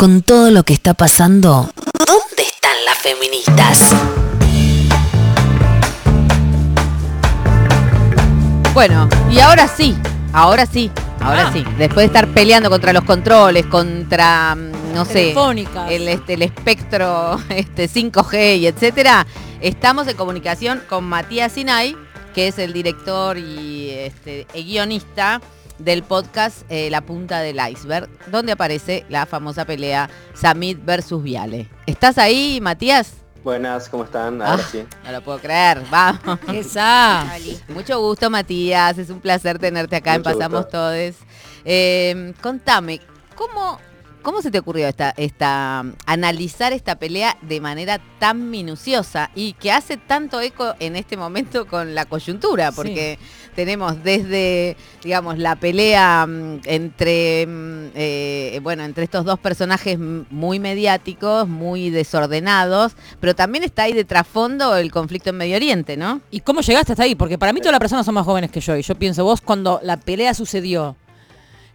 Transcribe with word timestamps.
con 0.00 0.22
todo 0.22 0.50
lo 0.50 0.62
que 0.62 0.72
está 0.72 0.94
pasando, 0.94 1.70
¿dónde 2.06 2.42
están 2.42 2.74
las 2.86 2.96
feministas? 3.00 3.90
Bueno, 8.72 9.10
y 9.30 9.40
ahora 9.40 9.68
sí, 9.68 9.94
ahora 10.32 10.64
sí, 10.64 10.90
ahora 11.20 11.48
Ah. 11.48 11.50
sí. 11.52 11.62
Después 11.76 12.04
de 12.04 12.06
estar 12.06 12.28
peleando 12.28 12.70
contra 12.70 12.94
los 12.94 13.04
controles, 13.04 13.66
contra, 13.66 14.54
mm, 14.54 14.94
no 14.94 15.04
sé, 15.04 15.34
el, 15.90 16.08
este, 16.08 16.32
el 16.32 16.40
espectro 16.40 17.38
este, 17.50 17.86
5G 17.86 18.56
y 18.56 18.68
etcétera, 18.68 19.26
estamos 19.60 20.08
en 20.08 20.16
comunicación 20.16 20.82
con 20.88 21.04
Matías 21.04 21.52
Sinay, 21.52 21.94
que 22.34 22.48
es 22.48 22.58
el 22.58 22.72
director 22.72 23.36
y 23.36 23.90
este, 23.90 24.46
guionista 24.54 25.42
del 25.80 26.02
podcast 26.02 26.62
eh, 26.68 26.88
La 26.90 27.00
Punta 27.00 27.40
del 27.40 27.58
Iceberg, 27.70 28.08
donde 28.30 28.52
aparece 28.52 29.04
la 29.08 29.26
famosa 29.26 29.64
pelea 29.64 30.08
Samit 30.34 30.84
versus 30.84 31.22
Viale. 31.22 31.68
¿Estás 31.86 32.18
ahí, 32.18 32.60
Matías? 32.62 33.14
Buenas, 33.42 33.88
¿cómo 33.88 34.04
están? 34.04 34.42
Ahora 34.42 34.62
Ah. 34.62 34.68
sí. 34.70 34.84
No 35.04 35.12
lo 35.12 35.22
puedo 35.22 35.38
creer, 35.38 35.82
vamos. 35.90 36.20
Esa. 36.52 37.26
Mucho 37.68 37.98
gusto, 38.00 38.28
Matías. 38.28 38.98
Es 38.98 39.08
un 39.10 39.20
placer 39.20 39.58
tenerte 39.58 39.96
acá 39.96 40.14
en 40.14 40.22
Pasamos 40.22 40.64
gusto. 40.64 40.78
Todes. 40.78 41.16
Eh, 41.64 42.34
contame, 42.42 43.00
¿cómo, 43.34 43.78
¿cómo 44.22 44.42
se 44.42 44.50
te 44.50 44.58
ocurrió 44.58 44.88
esta, 44.88 45.14
esta, 45.16 45.84
analizar 46.06 46.72
esta 46.72 46.96
pelea 46.96 47.36
de 47.42 47.60
manera 47.60 48.00
tan 48.18 48.50
minuciosa 48.50 49.30
y 49.34 49.54
que 49.54 49.72
hace 49.72 49.96
tanto 49.96 50.40
eco 50.40 50.74
en 50.78 50.96
este 50.96 51.16
momento 51.16 51.66
con 51.66 51.94
la 51.94 52.04
coyuntura? 52.04 52.70
Sí. 52.70 52.76
Porque 52.76 53.18
tenemos 53.54 54.02
desde, 54.02 54.76
digamos, 55.02 55.38
la 55.38 55.56
pelea 55.56 56.26
mm, 56.26 56.60
entre, 56.64 57.46
mm, 57.46 57.86
eh, 57.94 58.60
bueno, 58.62 58.84
entre 58.84 59.04
estos 59.04 59.24
dos 59.24 59.38
personajes 59.38 59.98
muy 59.98 60.58
mediáticos, 60.58 61.48
muy 61.48 61.90
desordenados, 61.90 62.92
pero 63.20 63.34
también 63.34 63.64
está 63.64 63.84
ahí 63.84 63.92
de 63.92 64.04
trasfondo 64.04 64.76
el 64.76 64.90
conflicto 64.90 65.30
en 65.30 65.36
Medio 65.36 65.56
Oriente, 65.56 65.96
¿no? 65.96 66.20
¿Y 66.30 66.40
cómo 66.40 66.60
llegaste 66.60 66.92
hasta 66.92 67.04
ahí? 67.04 67.14
Porque 67.14 67.38
para 67.38 67.52
mí 67.52 67.60
todas 67.60 67.72
las 67.72 67.80
personas 67.80 68.06
son 68.06 68.14
más 68.14 68.24
jóvenes 68.24 68.50
que 68.50 68.60
yo. 68.60 68.76
Y 68.76 68.82
yo 68.82 68.94
pienso, 68.94 69.24
vos 69.24 69.40
cuando 69.40 69.80
la 69.82 69.96
pelea 69.98 70.34
sucedió, 70.34 70.96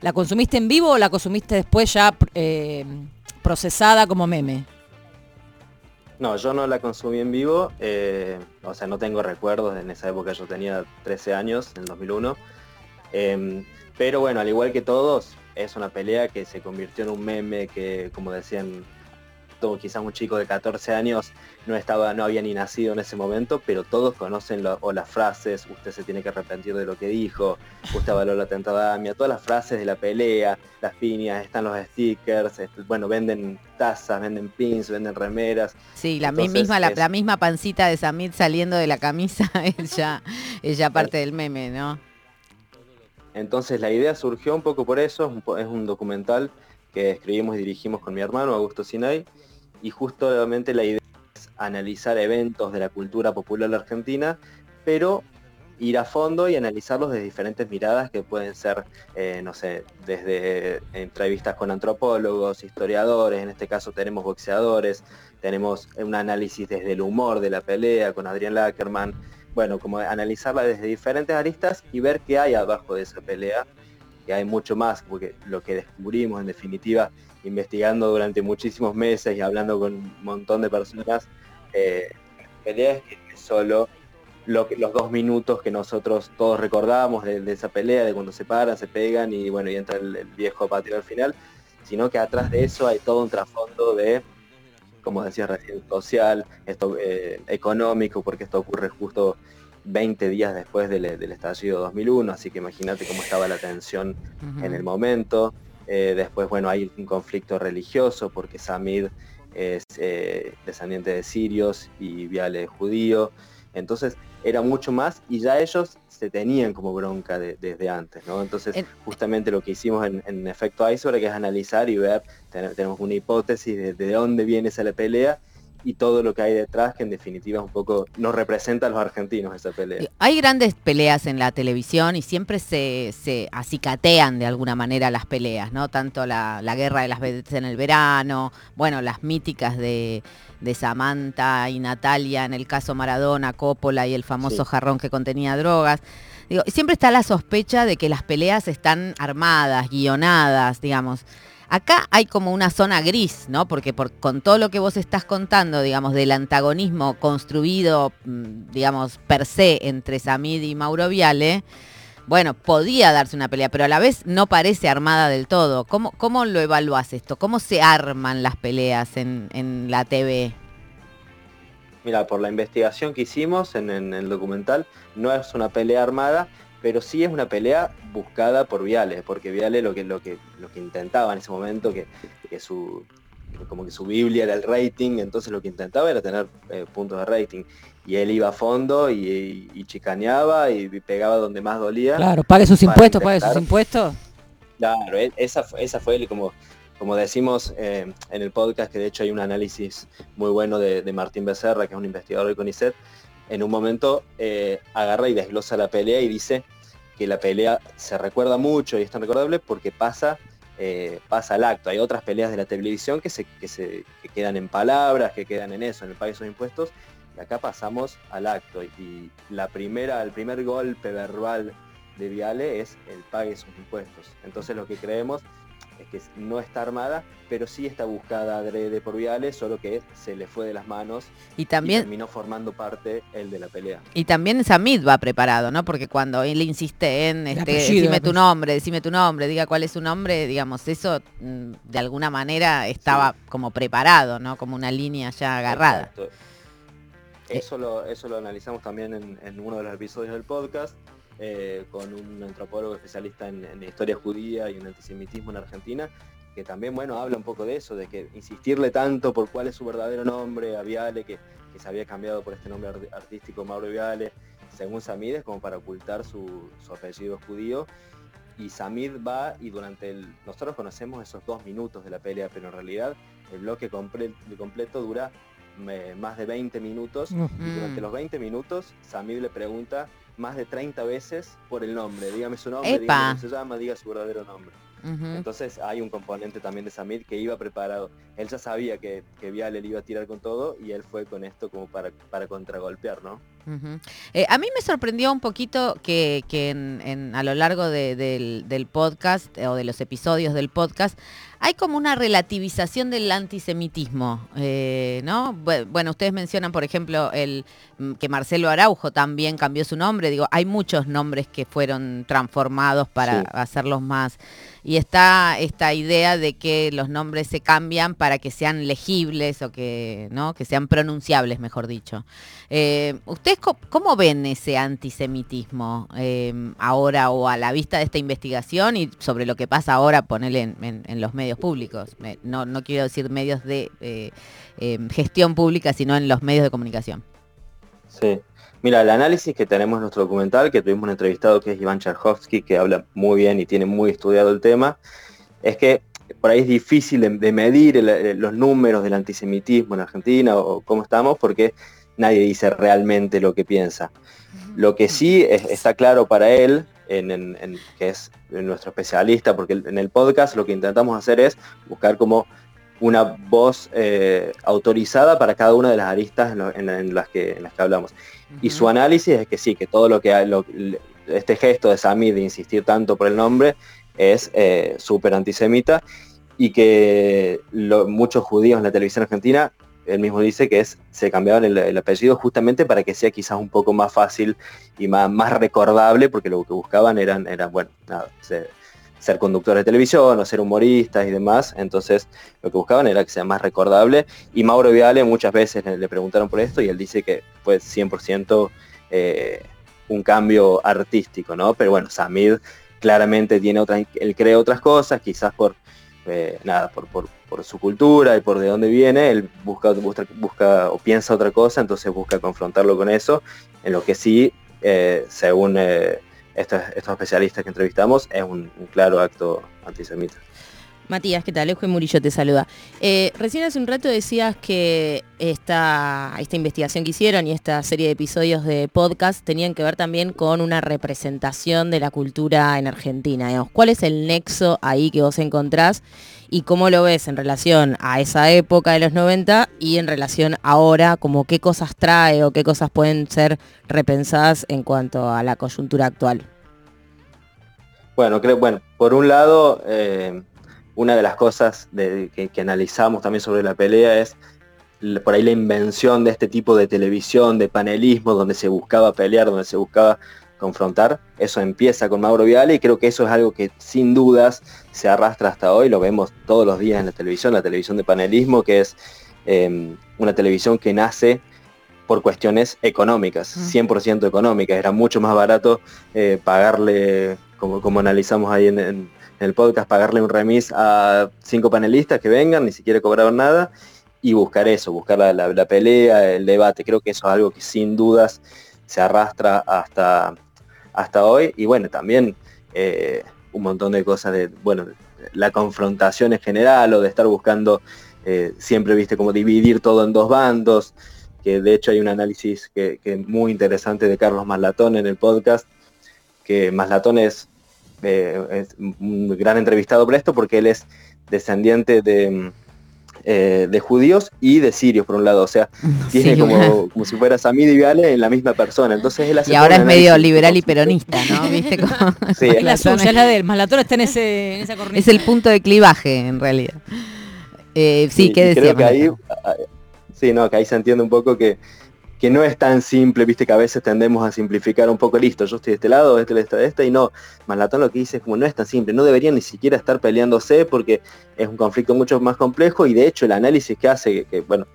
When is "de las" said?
137.04-137.20, 230.66-230.88, 365.92-366.08, 451.16-451.36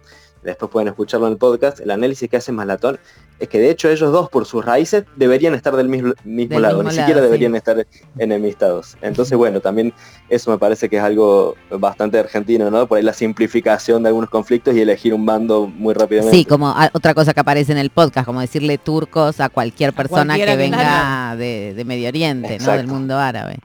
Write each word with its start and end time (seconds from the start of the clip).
después 0.42 0.70
pueden 0.70 0.88
escucharlo 0.88 1.26
en 1.26 1.35
el 1.35 1.38
podcast, 1.38 1.80
el 1.80 1.90
análisis 1.90 2.28
que 2.28 2.37
hace 2.37 2.52
Malatón 2.52 2.99
es 3.38 3.49
que 3.49 3.59
de 3.59 3.70
hecho 3.70 3.88
ellos 3.88 4.12
dos 4.12 4.28
por 4.28 4.44
sus 4.44 4.64
raíces 4.64 5.04
deberían 5.16 5.54
estar 5.54 5.75
del 5.75 5.88
mismo, 5.88 6.12
mismo 6.25 6.54
Del 6.54 6.62
lado, 6.62 6.76
mismo 6.76 6.90
ni 6.90 6.97
lado, 6.97 7.06
siquiera 7.06 7.20
sí. 7.20 7.25
deberían 7.25 7.56
estar 7.56 7.87
enemistados. 8.18 8.99
Entonces, 9.00 9.37
bueno, 9.37 9.61
también 9.61 9.94
eso 10.28 10.50
me 10.50 10.59
parece 10.59 10.90
que 10.90 10.99
es 10.99 11.02
algo 11.02 11.56
bastante 11.70 12.18
argentino, 12.18 12.70
¿no? 12.70 12.87
Por 12.87 12.99
ahí 12.99 13.02
la 13.02 13.14
simplificación 13.14 14.02
de 14.02 14.11
algunos 14.11 14.28
conflictos 14.28 14.75
y 14.75 14.80
elegir 14.82 15.14
un 15.14 15.25
bando 15.25 15.66
muy 15.66 15.94
rápidamente. 15.94 16.37
Sí, 16.37 16.44
como 16.44 16.75
otra 16.92 17.14
cosa 17.14 17.32
que 17.32 17.40
aparece 17.40 17.73
en 17.73 17.78
el 17.78 17.88
podcast, 17.88 18.26
como 18.26 18.40
decirle 18.42 18.76
turcos 18.76 19.40
a 19.40 19.49
cualquier 19.49 19.94
persona 19.94 20.37
que 20.37 20.56
venga 20.56 21.35
de, 21.37 21.73
de 21.75 21.85
Medio 21.85 22.09
Oriente, 22.09 22.59
¿no? 22.59 22.73
Del 22.73 22.87
mundo 22.87 23.18
árabe. 23.18 23.56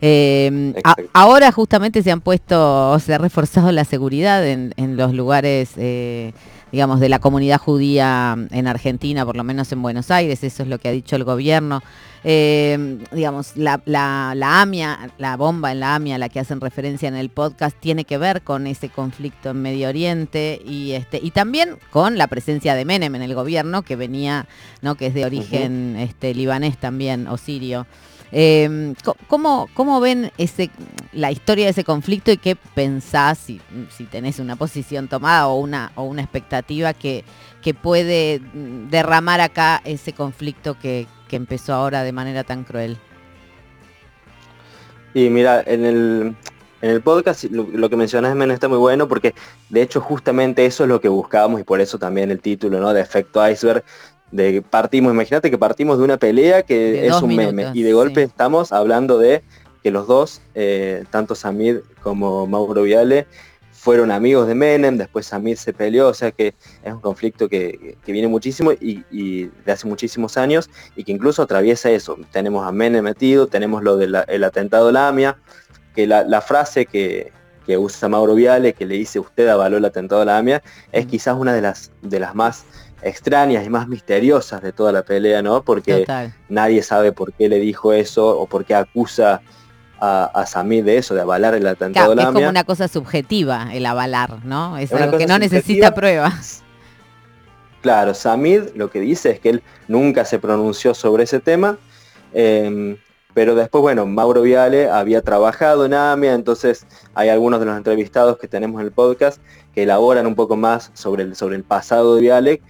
Eh, 0.00 0.72
a- 0.84 0.90
Exacto. 0.90 1.10
ahora 1.12 1.52
justamente 1.52 2.02
se 2.02 2.10
han 2.10 2.20
puesto, 2.20 2.98
se 3.00 3.14
ha 3.14 3.18
reforzado 3.18 3.72
la 3.72 3.84
seguridad 3.84 4.46
en, 4.46 4.72
en 4.76 4.96
los 4.96 5.12
lugares, 5.14 5.70
eh, 5.76 6.32
digamos, 6.72 7.00
de 7.00 7.08
la 7.08 7.18
comunidad 7.20 7.58
judía 7.58 8.36
en 8.50 8.66
Argentina, 8.66 9.24
por 9.24 9.36
lo 9.36 9.44
menos 9.44 9.70
en 9.72 9.80
Buenos 9.82 10.10
Aires, 10.10 10.42
eso 10.42 10.62
es 10.64 10.68
lo 10.68 10.78
que 10.78 10.88
ha 10.88 10.92
dicho 10.92 11.16
el 11.16 11.24
gobierno. 11.24 11.82
Eh, 12.26 12.98
digamos, 13.12 13.54
la, 13.56 13.82
la- 13.84 14.32
la 14.34 14.62
AMIA, 14.62 15.10
la 15.18 15.36
bomba 15.36 15.72
en 15.72 15.80
la 15.80 15.94
AMIA 15.94 16.14
a 16.14 16.18
la 16.18 16.30
que 16.30 16.40
hacen 16.40 16.58
referencia 16.60 17.06
en 17.06 17.14
el 17.16 17.28
podcast, 17.28 17.76
tiene 17.78 18.04
que 18.06 18.16
ver 18.16 18.40
con 18.42 18.66
ese 18.66 18.88
conflicto 18.88 19.50
en 19.50 19.60
Medio 19.60 19.88
Oriente 19.90 20.60
y 20.66 20.92
este 20.92 21.20
y 21.22 21.32
también 21.32 21.76
con 21.90 22.16
la 22.16 22.26
presencia 22.26 22.74
de 22.74 22.86
Menem 22.86 23.14
en 23.14 23.20
el 23.22 23.34
gobierno, 23.34 23.82
que 23.82 23.94
venía, 23.96 24.46
¿no? 24.80 24.94
que 24.94 25.08
es 25.08 25.14
de 25.14 25.26
origen 25.26 25.96
este, 25.98 26.34
libanés 26.34 26.78
también, 26.78 27.28
o 27.28 27.36
sirio. 27.36 27.86
Co- 29.04 29.16
¿cómo, 29.28 29.68
¿Cómo 29.74 30.00
ven 30.00 30.32
ese, 30.38 30.70
la 31.12 31.30
historia 31.30 31.66
de 31.66 31.70
ese 31.70 31.84
conflicto 31.84 32.32
y 32.32 32.36
qué 32.36 32.56
pensás, 32.56 33.38
si, 33.38 33.60
si 33.96 34.04
tenés 34.06 34.40
una 34.40 34.56
posición 34.56 35.06
tomada 35.06 35.46
o 35.46 35.60
una, 35.60 35.92
o 35.94 36.02
una 36.02 36.22
expectativa 36.22 36.94
que, 36.94 37.24
que 37.62 37.74
puede 37.74 38.40
derramar 38.90 39.40
acá 39.40 39.80
ese 39.84 40.12
conflicto 40.12 40.76
que, 40.76 41.06
que 41.28 41.36
empezó 41.36 41.74
ahora 41.74 42.02
de 42.02 42.10
manera 42.10 42.42
tan 42.42 42.64
cruel? 42.64 42.98
Y 45.14 45.30
mira, 45.30 45.62
en 45.64 45.84
el, 45.84 46.36
en 46.82 46.90
el 46.90 47.00
podcast 47.02 47.44
lo, 47.44 47.68
lo 47.72 47.88
que 47.88 47.96
mencionas, 47.96 48.34
Men, 48.34 48.50
está 48.50 48.66
muy 48.66 48.78
bueno 48.78 49.06
porque 49.06 49.32
de 49.68 49.82
hecho 49.82 50.00
justamente 50.00 50.66
eso 50.66 50.82
es 50.82 50.88
lo 50.88 51.00
que 51.00 51.08
buscábamos 51.08 51.60
y 51.60 51.64
por 51.64 51.80
eso 51.80 52.00
también 52.00 52.32
el 52.32 52.40
título, 52.40 52.80
¿no? 52.80 52.92
De 52.92 53.00
efecto 53.00 53.48
iceberg, 53.48 53.84
de 54.34 54.62
partimos, 54.62 55.12
imagínate 55.12 55.48
que 55.48 55.58
partimos 55.58 55.98
de 55.98 56.04
una 56.04 56.16
pelea 56.16 56.62
que 56.64 56.92
De 56.92 57.06
es 57.06 57.22
un 57.22 57.36
meme 57.36 57.70
y 57.72 57.82
de 57.82 57.92
golpe 57.92 58.22
sí. 58.22 58.26
estamos 58.26 58.72
hablando 58.72 59.16
de 59.18 59.42
que 59.82 59.92
los 59.92 60.08
dos, 60.08 60.40
eh, 60.56 61.04
tanto 61.10 61.36
Samid 61.36 61.78
como 62.02 62.46
Mauro 62.46 62.82
Viale, 62.82 63.26
fueron 63.70 64.10
amigos 64.10 64.48
de 64.48 64.54
Menem, 64.56 64.96
después 64.96 65.26
Samid 65.26 65.56
se 65.56 65.72
peleó, 65.72 66.08
o 66.08 66.14
sea 66.14 66.32
que 66.32 66.54
es 66.82 66.92
un 66.92 67.00
conflicto 67.00 67.48
que, 67.48 67.96
que 68.04 68.12
viene 68.12 68.26
muchísimo 68.26 68.72
y, 68.72 69.04
y 69.12 69.50
de 69.64 69.72
hace 69.72 69.86
muchísimos 69.86 70.36
años 70.36 70.68
y 70.96 71.04
que 71.04 71.12
incluso 71.12 71.42
atraviesa 71.42 71.90
eso. 71.90 72.16
Tenemos 72.32 72.66
a 72.66 72.72
Menem 72.72 73.04
metido, 73.04 73.46
tenemos 73.46 73.84
lo 73.84 73.96
del 73.96 74.14
atentado 74.42 74.88
a 74.88 74.92
la 74.92 75.08
AMIA, 75.08 75.36
que 75.94 76.08
la, 76.08 76.24
la 76.24 76.40
frase 76.40 76.86
que, 76.86 77.30
que 77.66 77.78
usa 77.78 78.08
Mauro 78.08 78.34
Viale, 78.34 78.72
que 78.72 78.84
le 78.86 78.96
dice 78.96 79.20
usted 79.20 79.46
avaló 79.46 79.76
el 79.76 79.84
atentado 79.84 80.22
a 80.22 80.24
la 80.24 80.38
AMIA, 80.38 80.62
es 80.90 81.06
Mm. 81.06 81.08
quizás 81.08 81.36
una 81.36 81.54
de 81.54 81.60
las, 81.60 81.92
de 82.02 82.18
las 82.18 82.34
más 82.34 82.64
extrañas 83.04 83.66
y 83.66 83.68
más 83.68 83.86
misteriosas 83.86 84.62
de 84.62 84.72
toda 84.72 84.90
la 84.90 85.02
pelea, 85.02 85.42
¿no? 85.42 85.62
Porque 85.62 86.00
Total. 86.00 86.34
nadie 86.48 86.82
sabe 86.82 87.12
por 87.12 87.32
qué 87.32 87.48
le 87.48 87.60
dijo 87.60 87.92
eso 87.92 88.38
o 88.38 88.46
por 88.46 88.64
qué 88.64 88.74
acusa 88.74 89.42
a, 90.00 90.24
a 90.24 90.46
Samid 90.46 90.84
de 90.84 90.96
eso, 90.96 91.14
de 91.14 91.20
avalar 91.20 91.54
el 91.54 91.66
atentado 91.66 92.14
Claro, 92.14 92.28
es 92.28 92.34
como 92.34 92.48
una 92.48 92.64
cosa 92.64 92.88
subjetiva 92.88 93.68
el 93.72 93.86
avalar, 93.86 94.44
¿no? 94.44 94.78
Es 94.78 94.92
algo 94.92 95.18
que 95.18 95.26
no 95.26 95.38
necesita 95.38 95.94
pruebas. 95.94 96.62
Claro, 97.82 98.14
Samid 98.14 98.70
lo 98.74 98.90
que 98.90 99.00
dice 99.00 99.30
es 99.30 99.40
que 99.40 99.50
él 99.50 99.62
nunca 99.86 100.24
se 100.24 100.38
pronunció 100.38 100.94
sobre 100.94 101.24
ese 101.24 101.40
tema, 101.40 101.76
eh, 102.32 102.96
pero 103.34 103.56
después, 103.56 103.82
bueno, 103.82 104.06
Mauro 104.06 104.42
Viale 104.42 104.88
había 104.88 105.20
trabajado 105.20 105.84
en 105.84 105.92
AMIA, 105.92 106.34
entonces 106.34 106.86
hay 107.14 107.28
algunos 107.28 107.58
de 107.58 107.66
los 107.66 107.76
entrevistados 107.76 108.38
que 108.38 108.46
tenemos 108.46 108.80
en 108.80 108.86
el 108.86 108.92
podcast 108.92 109.42
que 109.74 109.82
elaboran 109.82 110.26
un 110.26 110.36
poco 110.36 110.56
más 110.56 110.92
sobre 110.94 111.24
el, 111.24 111.34
sobre 111.34 111.56
el 111.56 111.64
pasado 111.64 112.14
de 112.14 112.22
Viale, 112.22 112.62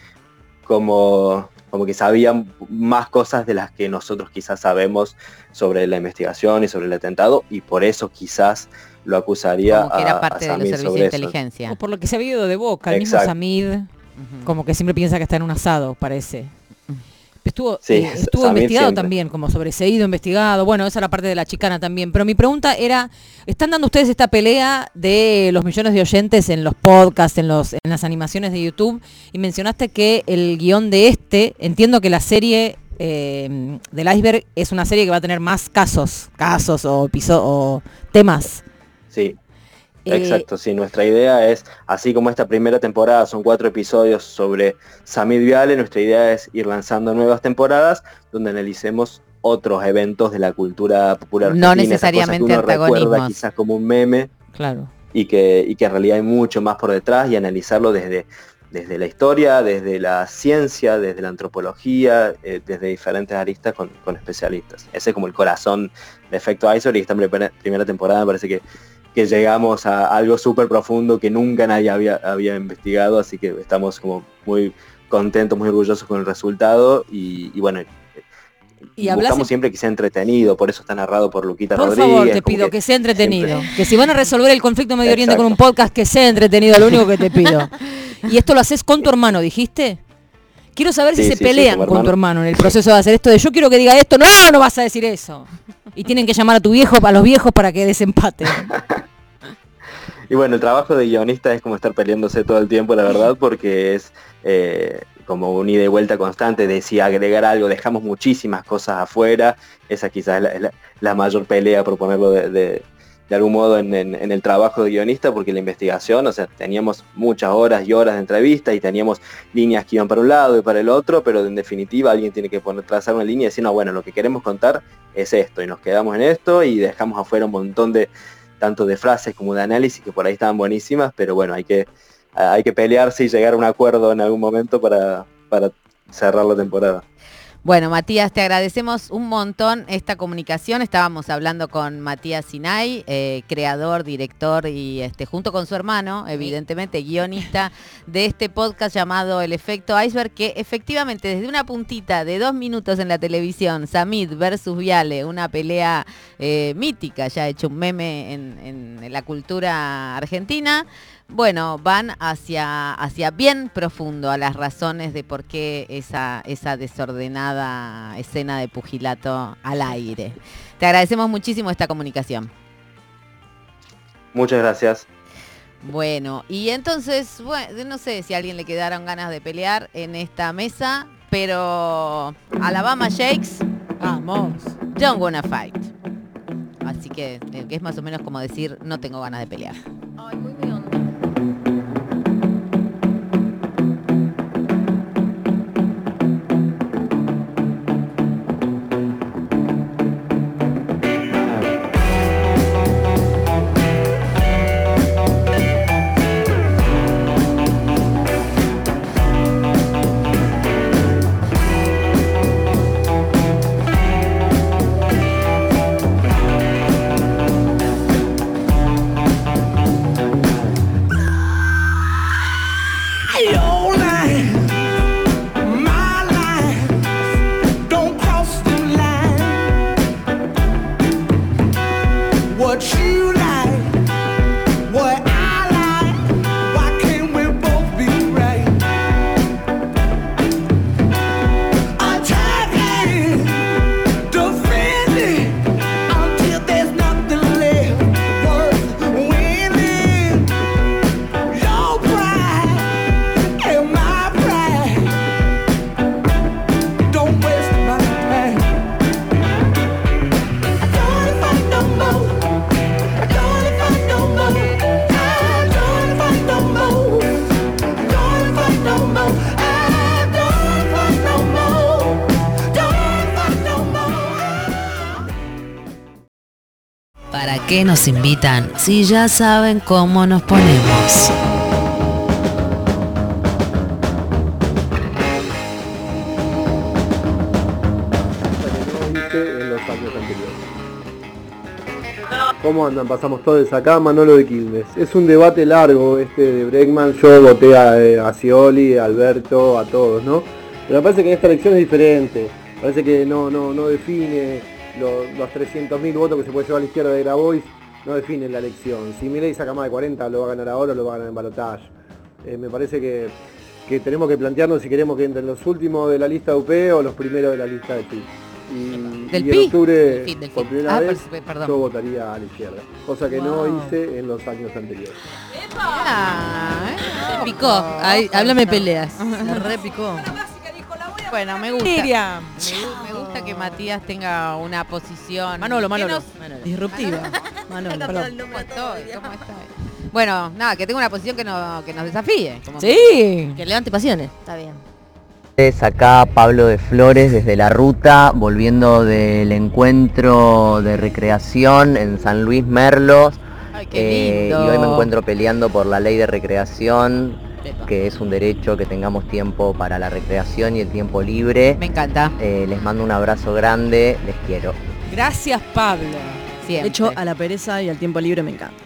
como, 0.64 1.48
como 1.70 1.86
que 1.86 1.94
sabían 1.94 2.52
más 2.68 3.08
cosas 3.08 3.46
de 3.46 3.54
las 3.54 3.70
que 3.70 3.88
nosotros 3.88 4.30
quizás 4.30 4.60
sabemos 4.60 5.16
sobre 5.52 5.86
la 5.86 5.96
investigación 5.96 6.64
y 6.64 6.68
sobre 6.68 6.86
el 6.86 6.92
atentado, 6.92 7.44
y 7.50 7.60
por 7.60 7.84
eso 7.84 8.08
quizás 8.10 8.68
lo 9.04 9.16
acusaría 9.16 9.82
Como 9.82 9.90
que 9.90 9.98
a, 9.98 10.00
era 10.00 10.10
a 10.12 10.20
parte 10.20 10.46
de 10.46 10.58
los 10.58 10.68
servicios 10.68 10.94
de 10.94 11.06
eso. 11.06 11.16
inteligencia. 11.16 11.72
O 11.72 11.76
por 11.76 11.90
lo 11.90 11.98
que 11.98 12.06
se 12.06 12.16
ha 12.16 12.18
habido 12.18 12.46
de 12.46 12.56
boca, 12.56 12.92
el 12.92 13.00
mismo. 13.00 13.18
Samid, 13.20 13.66
como 14.44 14.64
que 14.64 14.74
siempre 14.74 14.94
piensa 14.94 15.18
que 15.18 15.24
está 15.24 15.36
en 15.36 15.42
un 15.42 15.50
asado, 15.50 15.94
parece. 15.94 16.46
Estuvo, 17.44 17.78
Sí, 17.82 17.94
eh, 17.94 18.10
estuvo 18.14 18.46
investigado 18.48 18.86
siempre. 18.88 19.02
también, 19.02 19.28
como 19.28 19.50
sobreseído, 19.50 20.04
investigado. 20.04 20.64
Bueno, 20.64 20.86
esa 20.86 20.98
era 21.00 21.08
parte 21.08 21.26
de 21.26 21.34
la 21.34 21.44
chicana 21.44 21.78
también. 21.78 22.10
Pero 22.12 22.24
mi 22.24 22.34
pregunta 22.34 22.74
era, 22.74 23.10
¿están 23.46 23.70
dando 23.70 23.86
ustedes 23.86 24.08
esta 24.08 24.28
pelea 24.28 24.90
de 24.94 25.50
los 25.52 25.64
millones 25.64 25.92
de 25.92 26.00
oyentes 26.00 26.48
en 26.48 26.64
los 26.64 26.74
podcasts, 26.74 27.38
en, 27.38 27.48
los, 27.48 27.74
en 27.74 27.80
las 27.84 28.02
animaciones 28.04 28.52
de 28.52 28.62
YouTube? 28.62 29.00
Y 29.32 29.38
mencionaste 29.38 29.90
que 29.90 30.24
el 30.26 30.58
guion 30.58 30.90
de 30.90 31.08
este, 31.08 31.54
entiendo 31.58 32.00
que 32.00 32.10
la 32.10 32.20
serie 32.20 32.78
eh, 32.98 33.78
del 33.90 34.12
iceberg 34.16 34.44
es 34.54 34.72
una 34.72 34.84
serie 34.84 35.04
que 35.04 35.10
va 35.10 35.16
a 35.16 35.20
tener 35.20 35.40
más 35.40 35.68
casos, 35.68 36.30
casos 36.36 36.84
o, 36.84 37.08
o 37.30 37.82
temas. 38.12 38.64
Sí, 39.08 39.36
Eh, 40.04 40.16
Exacto, 40.16 40.58
sí, 40.58 40.74
nuestra 40.74 41.04
idea 41.04 41.48
es, 41.48 41.64
así 41.86 42.12
como 42.12 42.28
esta 42.28 42.46
primera 42.46 42.78
temporada 42.78 43.24
son 43.26 43.42
cuatro 43.42 43.68
episodios 43.68 44.22
sobre 44.22 44.76
Samid 45.04 45.40
Viale, 45.40 45.76
nuestra 45.76 46.00
idea 46.00 46.32
es 46.32 46.50
ir 46.52 46.66
lanzando 46.66 47.14
nuevas 47.14 47.40
temporadas 47.40 48.02
donde 48.30 48.50
analicemos 48.50 49.22
otros 49.40 49.84
eventos 49.84 50.32
de 50.32 50.38
la 50.38 50.52
cultura 50.52 51.16
popular 51.16 51.54
No 51.54 51.68
cosas 51.68 51.76
que 51.76 51.88
necesariamente 51.88 52.44
uno 52.44 52.62
recuerda 52.62 53.26
quizás 53.26 53.54
como 53.54 53.74
un 53.76 53.86
meme 53.86 54.30
Claro. 54.52 54.88
y 55.12 55.24
que, 55.26 55.64
y 55.66 55.74
que 55.74 55.84
en 55.86 55.90
realidad 55.92 56.16
hay 56.16 56.22
mucho 56.22 56.60
más 56.60 56.76
por 56.76 56.90
detrás 56.90 57.30
y 57.30 57.36
analizarlo 57.36 57.90
desde, 57.92 58.26
desde 58.70 58.98
la 58.98 59.06
historia, 59.06 59.62
desde 59.62 60.00
la 60.00 60.26
ciencia, 60.26 60.98
desde 60.98 61.22
la 61.22 61.28
antropología, 61.28 62.34
eh, 62.42 62.60
desde 62.64 62.88
diferentes 62.88 63.36
aristas 63.36 63.72
con, 63.74 63.90
con 64.04 64.16
especialistas. 64.16 64.86
Ese 64.92 65.10
es 65.10 65.14
como 65.14 65.26
el 65.26 65.32
corazón 65.32 65.90
de 66.30 66.36
Efecto 66.36 66.74
Iceberg 66.74 66.96
y 66.96 67.00
esta 67.00 67.14
primera, 67.14 67.50
primera 67.62 67.84
temporada 67.84 68.20
me 68.20 68.26
parece 68.26 68.48
que, 68.48 68.62
que 69.14 69.26
llegamos 69.26 69.86
a 69.86 70.06
algo 70.06 70.36
súper 70.38 70.68
profundo 70.68 71.18
que 71.20 71.30
nunca 71.30 71.66
nadie 71.66 71.88
había, 71.90 72.16
había 72.16 72.56
investigado, 72.56 73.18
así 73.18 73.38
que 73.38 73.54
estamos 73.60 74.00
como 74.00 74.24
muy 74.44 74.72
contentos, 75.08 75.56
muy 75.58 75.68
orgullosos 75.68 76.06
con 76.08 76.18
el 76.18 76.26
resultado 76.26 77.04
y, 77.10 77.52
y 77.54 77.60
bueno, 77.60 77.80
Y 78.96 79.08
buscamos 79.12 79.46
siempre 79.48 79.70
que 79.70 79.76
sea 79.76 79.88
entretenido, 79.88 80.56
por 80.56 80.68
eso 80.70 80.82
está 80.82 80.94
narrado 80.94 81.30
por 81.30 81.44
Luquita 81.46 81.76
Por 81.76 81.86
Rodríguez. 81.88 82.10
favor, 82.10 82.30
te 82.30 82.42
pido 82.42 82.70
que, 82.70 82.80
sea 82.80 82.96
entretenido. 82.96 83.48
siempre- 83.60 83.76
Que 83.76 83.84
si 83.84 83.96
van 83.96 84.10
a 84.10 84.14
resolver 84.14 84.50
el 84.50 84.60
conflicto 84.60 84.96
Medio 84.96 85.12
Oriente 85.12 85.36
con 85.36 85.46
un 85.46 85.56
podcast, 85.56 85.92
que 85.92 86.04
sea 86.04 86.28
entretenido, 86.28 86.78
lo 86.78 86.88
único 86.88 87.06
que 87.06 87.16
te 87.16 87.30
pido. 87.30 87.68
y 88.30 88.36
esto 88.36 88.54
lo 88.54 88.60
haces 88.60 88.82
con 88.84 89.02
tu 89.02 89.10
hermano, 89.10 89.40
¿dijiste? 89.40 89.98
Quiero 90.74 90.92
saber 90.92 91.14
si 91.14 91.22
se 91.24 91.36
sí, 91.36 91.44
pelean 91.44 91.86
con 91.86 92.02
tu 92.02 92.08
hermano 92.08 92.42
en 92.42 92.48
el 92.48 92.56
proceso 92.56 92.90
de 92.90 92.96
hacer 92.96 93.14
esto 93.14 93.30
de 93.30 93.38
yo 93.38 93.52
quiero 93.52 93.70
que 93.70 93.78
diga 93.78 93.96
esto, 93.96 94.18
no, 94.18 94.26
no 94.52 94.58
vas 94.58 94.76
a 94.78 94.82
decir 94.82 95.04
eso. 95.04 95.46
Y 95.94 96.04
tienen 96.04 96.26
que 96.26 96.32
llamar 96.32 96.56
a 96.56 96.60
tu 96.60 96.70
viejo, 96.72 96.96
a 97.02 97.12
los 97.12 97.22
viejos 97.22 97.52
para 97.52 97.72
que 97.72 97.86
desempate. 97.86 98.44
Y 100.30 100.34
bueno, 100.36 100.54
el 100.54 100.60
trabajo 100.60 100.96
de 100.96 101.04
guionista 101.06 101.52
es 101.52 101.60
como 101.60 101.76
estar 101.76 101.92
peleándose 101.92 102.44
todo 102.44 102.56
el 102.58 102.66
tiempo, 102.66 102.94
la 102.94 103.02
verdad, 103.04 103.36
porque 103.38 103.94
es 103.94 104.10
eh, 104.42 105.02
como 105.26 105.52
un 105.54 105.68
ida 105.68 105.84
y 105.84 105.86
vuelta 105.86 106.16
constante 106.16 106.66
de 106.66 106.80
si 106.80 106.98
agregar 106.98 107.44
algo, 107.44 107.68
dejamos 107.68 108.02
muchísimas 108.02 108.64
cosas 108.64 109.00
afuera, 109.02 109.56
esa 109.90 110.08
quizás 110.08 110.42
es 110.42 110.60
la- 110.62 110.70
la 111.00 111.14
mayor 111.14 111.44
pelea, 111.44 111.84
por 111.84 111.98
ponerlo 111.98 112.30
de, 112.30 112.48
de- 112.48 112.82
de 113.28 113.36
algún 113.36 113.52
modo 113.52 113.78
en, 113.78 113.94
el 113.94 114.42
trabajo 114.42 114.84
de 114.84 114.90
guionista, 114.90 115.32
porque 115.32 115.52
la 115.52 115.58
investigación, 115.58 116.26
o 116.26 116.32
sea, 116.32 116.46
teníamos 116.46 117.04
muchas 117.14 117.50
horas 117.50 117.88
y 117.88 117.92
horas 117.92 118.14
de 118.14 118.20
entrevista 118.20 118.74
y 118.74 118.80
teníamos 118.80 119.20
líneas 119.54 119.86
que 119.86 119.96
iban 119.96 120.08
para 120.08 120.20
un 120.20 120.28
lado 120.28 120.58
y 120.58 120.62
para 120.62 120.80
el 120.80 120.88
otro, 120.90 121.22
pero 121.24 121.44
en 121.46 121.54
definitiva 121.54 122.10
alguien 122.10 122.32
tiene 122.32 122.50
que 122.50 122.60
poner, 122.60 122.84
trazar 122.84 123.14
una 123.14 123.24
línea 123.24 123.46
y 123.46 123.48
decir, 123.48 123.64
no, 123.64 123.72
bueno, 123.72 123.92
lo 123.92 124.02
que 124.02 124.12
queremos 124.12 124.42
contar 124.42 124.82
es 125.14 125.32
esto, 125.32 125.62
y 125.62 125.66
nos 125.66 125.78
quedamos 125.80 126.14
en 126.16 126.22
esto 126.22 126.62
y 126.62 126.78
dejamos 126.78 127.18
afuera 127.18 127.46
un 127.46 127.52
montón 127.52 127.92
de 127.92 128.08
tanto 128.58 128.84
de 128.86 128.96
frases 128.96 129.34
como 129.34 129.54
de 129.54 129.62
análisis, 129.62 130.02
que 130.04 130.12
por 130.12 130.26
ahí 130.26 130.34
estaban 130.34 130.58
buenísimas, 130.58 131.12
pero 131.16 131.34
bueno, 131.34 131.54
hay 131.54 131.64
que, 131.64 131.86
hay 132.34 132.62
que 132.62 132.72
pelearse 132.72 133.24
y 133.24 133.28
llegar 133.28 133.54
a 133.54 133.56
un 133.56 133.64
acuerdo 133.64 134.12
en 134.12 134.20
algún 134.20 134.40
momento 134.40 134.80
para, 134.80 135.24
para 135.48 135.70
cerrar 136.10 136.44
la 136.44 136.56
temporada. 136.56 137.02
Bueno, 137.64 137.88
Matías, 137.88 138.30
te 138.30 138.42
agradecemos 138.42 139.10
un 139.10 139.26
montón 139.26 139.86
esta 139.88 140.16
comunicación. 140.16 140.82
Estábamos 140.82 141.30
hablando 141.30 141.68
con 141.68 141.98
Matías 141.98 142.44
Sinay, 142.44 143.04
eh, 143.06 143.40
creador, 143.48 144.04
director 144.04 144.66
y 144.66 145.00
este, 145.00 145.24
junto 145.24 145.50
con 145.50 145.64
su 145.64 145.74
hermano, 145.74 146.28
evidentemente, 146.28 147.00
guionista 147.02 147.72
de 148.06 148.26
este 148.26 148.50
podcast 148.50 148.94
llamado 148.94 149.40
El 149.40 149.54
Efecto 149.54 149.98
Iceberg, 149.98 150.30
que 150.32 150.52
efectivamente 150.56 151.28
desde 151.28 151.48
una 151.48 151.64
puntita 151.64 152.26
de 152.26 152.38
dos 152.38 152.52
minutos 152.52 152.98
en 152.98 153.08
la 153.08 153.16
televisión, 153.16 153.86
Samid 153.86 154.34
versus 154.34 154.76
Viale, 154.76 155.24
una 155.24 155.48
pelea 155.48 156.06
eh, 156.38 156.74
mítica, 156.76 157.28
ya 157.28 157.48
hecho 157.48 157.68
un 157.68 157.76
meme 157.76 158.34
en, 158.34 158.58
en 159.02 159.10
la 159.10 159.22
cultura 159.22 160.18
argentina 160.18 160.84
bueno, 161.28 161.78
van 161.78 162.12
hacia, 162.20 162.92
hacia 162.94 163.30
bien 163.30 163.70
profundo 163.72 164.30
a 164.30 164.38
las 164.38 164.54
razones 164.54 165.12
de 165.12 165.24
por 165.24 165.44
qué 165.44 165.86
esa, 165.88 166.42
esa 166.46 166.76
desordenada 166.76 168.18
escena 168.18 168.58
de 168.58 168.68
pugilato 168.68 169.56
al 169.62 169.82
aire. 169.82 170.32
Te 170.78 170.86
agradecemos 170.86 171.28
muchísimo 171.28 171.70
esta 171.70 171.86
comunicación. 171.86 172.50
Muchas 174.32 174.58
gracias. 174.58 175.06
Bueno, 175.82 176.44
y 176.48 176.70
entonces, 176.70 177.42
bueno, 177.42 177.84
no 177.84 177.98
sé 177.98 178.22
si 178.22 178.32
a 178.34 178.38
alguien 178.38 178.56
le 178.56 178.64
quedaron 178.64 179.04
ganas 179.04 179.30
de 179.30 179.40
pelear 179.40 179.90
en 179.92 180.14
esta 180.14 180.52
mesa, 180.52 181.06
pero 181.30 182.34
Alabama 182.62 183.08
Shakes, 183.08 183.58
vamos, 184.00 184.62
don't 184.98 185.20
wanna 185.20 185.42
fight. 185.42 185.76
Así 186.86 187.10
que, 187.10 187.34
eh, 187.52 187.66
que 187.68 187.74
es 187.74 187.82
más 187.82 187.98
o 187.98 188.02
menos 188.02 188.22
como 188.22 188.38
decir, 188.38 188.78
no 188.82 188.98
tengo 188.98 189.20
ganas 189.20 189.40
de 189.40 189.46
pelear. 189.46 189.74
Ay, 190.16 190.36
muy 190.36 190.52
bien. 190.54 190.63
Qué 277.74 277.84
nos 277.84 278.06
invitan 278.06 278.70
si 278.76 279.02
ya 279.02 279.26
saben 279.26 279.80
cómo 279.80 280.28
nos 280.28 280.42
ponemos? 280.42 281.32
¿Cómo 292.62 292.86
andan? 292.86 293.08
Pasamos 293.08 293.42
todos 293.42 293.72
acá, 293.72 293.98
Manolo 293.98 294.36
de 294.36 294.46
Quilmes. 294.46 294.86
Es 294.94 295.12
un 295.16 295.26
debate 295.26 295.66
largo 295.66 296.20
este 296.20 296.42
de 296.42 296.64
Bregman. 296.66 297.14
Yo 297.14 297.42
voté 297.42 297.76
a, 297.76 298.00
eh, 298.00 298.20
a 298.20 299.04
Alberto, 299.04 299.80
a 299.80 299.84
todos, 299.84 300.22
¿no? 300.22 300.44
Pero 300.86 301.02
parece 301.02 301.24
que 301.24 301.32
esta 301.32 301.48
elección 301.48 301.74
es 301.74 301.80
diferente. 301.80 302.48
Parece 302.80 303.02
que 303.02 303.26
no, 303.26 303.50
no, 303.50 303.74
no 303.74 303.88
define 303.88 304.73
los, 304.98 305.30
los 305.38 305.50
300.000 305.50 306.14
votos 306.14 306.38
que 306.38 306.44
se 306.44 306.52
puede 306.52 306.66
llevar 306.66 306.78
a 306.78 306.84
la 306.84 306.86
izquierda 306.86 307.12
de 307.12 307.22
Grabois 307.22 307.62
no 308.04 308.14
definen 308.14 308.52
la 308.52 308.58
elección. 308.58 309.14
Si 309.18 309.28
Milei 309.28 309.54
saca 309.54 309.72
más 309.74 309.84
de 309.84 309.90
40, 309.90 310.28
lo 310.28 310.40
va 310.40 310.46
a 310.46 310.48
ganar 310.50 310.68
ahora 310.68 310.92
o 310.92 310.94
lo 310.94 311.04
va 311.04 311.14
a 311.14 311.16
ganar 311.16 311.28
en 311.28 311.34
balotaje. 311.34 311.84
Eh, 312.46 312.56
me 312.58 312.68
parece 312.68 313.00
que, 313.00 313.30
tenemos 314.00 314.28
que 314.28 314.36
plantearnos 314.36 314.82
si 314.82 314.88
queremos 314.88 315.16
que 315.16 315.24
entren 315.24 315.46
los 315.46 315.64
últimos 315.66 316.10
de 316.10 316.18
la 316.18 316.28
lista 316.28 316.52
de 316.52 316.58
UP 316.58 316.98
o 316.98 317.02
los 317.02 317.14
primeros 317.14 317.52
de 317.52 317.58
la 317.58 317.66
lista 317.66 317.94
de 317.94 318.04
PI. 318.04 318.22
Y, 318.74 319.30
¿Del 319.30 319.50
en 319.50 319.64
octubre, 319.66 320.24
por 320.54 320.66
primera 320.66 320.96
ah, 320.96 321.00
vez, 321.00 321.20
yo 321.66 321.76
votaría 321.76 322.34
a 322.34 322.38
la 322.38 322.44
izquierda, 322.44 322.78
cosa 323.06 323.28
que 323.28 323.38
no 323.38 323.66
hice 323.66 324.18
en 324.18 324.26
los 324.26 324.46
años 324.48 324.74
anteriores. 324.74 325.12
Se 327.38 327.44
picó, 327.44 327.66
háblame 327.66 328.66
peleas. 328.66 329.12
Se 329.46 329.54
repicó. 329.54 330.16
Bueno, 331.30 331.58
me 331.58 331.72
gusta. 331.72 332.40
Me, 333.04 333.12
gusta 333.12 333.44
que 333.44 333.54
Matías 333.54 334.02
tenga 334.06 334.56
una 334.56 334.84
posición. 334.84 335.58
Manolo, 335.60 335.88
Manolo. 335.88 336.22
Disruptiva. 336.64 337.18
Manolo, 337.70 338.06
Bueno, 340.12 340.50
nada, 340.50 340.76
que 340.76 340.86
tenga 340.86 340.98
una 340.98 341.10
posición 341.10 341.36
que, 341.36 341.44
no, 341.44 341.82
que 341.84 341.92
nos 341.92 342.04
desafíe. 342.04 342.60
sí. 342.78 343.52
Que 343.56 343.66
levante 343.66 343.90
pasiones. 343.90 344.30
Está 344.40 344.56
bien. 344.56 344.72
Es 345.56 345.84
acá 345.84 346.26
Pablo 346.34 346.66
de 346.66 346.78
Flores 346.78 347.30
desde 347.30 347.54
la 347.54 347.68
ruta, 347.68 348.32
volviendo 348.34 349.04
del 349.04 349.52
encuentro 349.52 350.82
de 350.82 350.96
recreación 350.96 351.96
en 351.96 352.18
San 352.18 352.42
Luis 352.42 352.64
Merlos. 352.66 353.34
Ay, 353.72 353.86
qué 353.86 354.42
lindo. 354.42 354.58
Eh, 354.58 354.66
y 354.66 354.70
hoy 354.70 354.78
me 354.78 354.92
encuentro 354.92 355.22
peleando 355.22 355.68
por 355.68 355.86
la 355.86 356.00
ley 356.00 356.16
de 356.16 356.26
recreación 356.26 357.36
que 357.86 358.06
es 358.06 358.20
un 358.20 358.30
derecho 358.30 358.76
que 358.76 358.86
tengamos 358.86 359.26
tiempo 359.28 359.74
para 359.74 359.98
la 359.98 360.10
recreación 360.10 360.76
y 360.76 360.80
el 360.80 360.88
tiempo 360.88 361.22
libre. 361.22 361.76
Me 361.78 361.86
encanta. 361.86 362.32
Eh, 362.40 362.66
les 362.68 362.82
mando 362.82 363.04
un 363.04 363.10
abrazo 363.10 363.54
grande, 363.54 364.16
les 364.26 364.36
quiero. 364.46 364.74
Gracias 365.12 365.60
Pablo. 365.72 366.18
De 366.66 366.80
hecho, 366.80 367.12
a 367.14 367.24
la 367.24 367.34
pereza 367.34 367.82
y 367.82 367.88
al 367.88 367.98
tiempo 367.98 368.20
libre 368.20 368.42
me 368.42 368.52
encanta. 368.52 368.84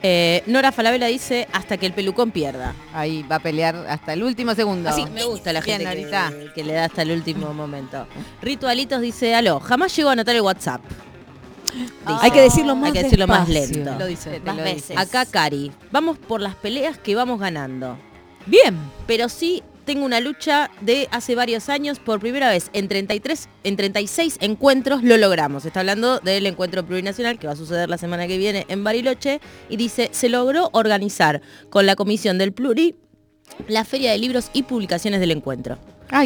Eh, 0.00 0.44
Nora 0.46 0.70
Falabella 0.70 1.06
dice 1.06 1.48
hasta 1.52 1.76
que 1.76 1.86
el 1.86 1.92
pelucón 1.92 2.30
pierda. 2.30 2.74
Ahí 2.94 3.24
va 3.24 3.36
a 3.36 3.40
pelear 3.40 3.74
hasta 3.88 4.12
el 4.12 4.22
último 4.22 4.54
segundo. 4.54 4.90
Así, 4.90 5.04
me 5.12 5.24
gusta 5.24 5.52
la 5.52 5.60
gente 5.62 5.84
que, 6.54 6.64
le 6.64 6.72
da 6.72 6.84
hasta 6.84 7.02
el 7.02 7.10
último 7.10 7.52
momento. 7.52 8.06
Ritualitos 8.40 9.00
dice, 9.00 9.34
aló, 9.34 9.58
jamás 9.60 9.94
llego 9.96 10.10
a 10.10 10.12
anotar 10.12 10.36
el 10.36 10.42
WhatsApp. 10.42 10.80
Hay 12.04 12.30
que 12.30 12.40
decirlo 12.40 12.76
más 12.76 12.88
Hay 12.88 12.92
que 12.92 13.02
decirlo 13.04 13.26
más 13.26 13.48
lento. 13.48 13.96
Lo 13.98 14.06
dice, 14.06 14.40
más 14.40 14.56
veces. 14.56 14.96
Acá 14.96 15.26
Cari, 15.26 15.72
vamos 15.90 16.18
por 16.18 16.40
las 16.40 16.54
peleas 16.54 16.98
que 16.98 17.14
vamos 17.14 17.40
ganando. 17.40 17.98
Bien. 18.46 18.76
Pero 19.06 19.28
sí 19.28 19.62
tengo 19.88 20.04
una 20.04 20.20
lucha 20.20 20.70
de 20.82 21.08
hace 21.12 21.34
varios 21.34 21.70
años, 21.70 21.98
por 21.98 22.20
primera 22.20 22.50
vez 22.50 22.68
en 22.74 22.88
33, 22.88 23.48
en 23.64 23.76
36 23.76 24.36
encuentros 24.40 25.02
lo 25.02 25.16
logramos. 25.16 25.64
Está 25.64 25.80
hablando 25.80 26.18
del 26.20 26.44
encuentro 26.44 26.84
plurinacional 26.84 27.38
que 27.38 27.46
va 27.46 27.54
a 27.54 27.56
suceder 27.56 27.88
la 27.88 27.96
semana 27.96 28.26
que 28.26 28.36
viene 28.36 28.66
en 28.68 28.84
Bariloche 28.84 29.40
y 29.70 29.78
dice, 29.78 30.10
se 30.12 30.28
logró 30.28 30.68
organizar 30.72 31.40
con 31.70 31.86
la 31.86 31.96
comisión 31.96 32.36
del 32.36 32.52
Pluri 32.52 32.96
la 33.66 33.84
Feria 33.84 34.12
de 34.12 34.18
Libros 34.18 34.50
y 34.52 34.64
Publicaciones 34.64 35.20
del 35.20 35.30
Encuentro. 35.30 35.78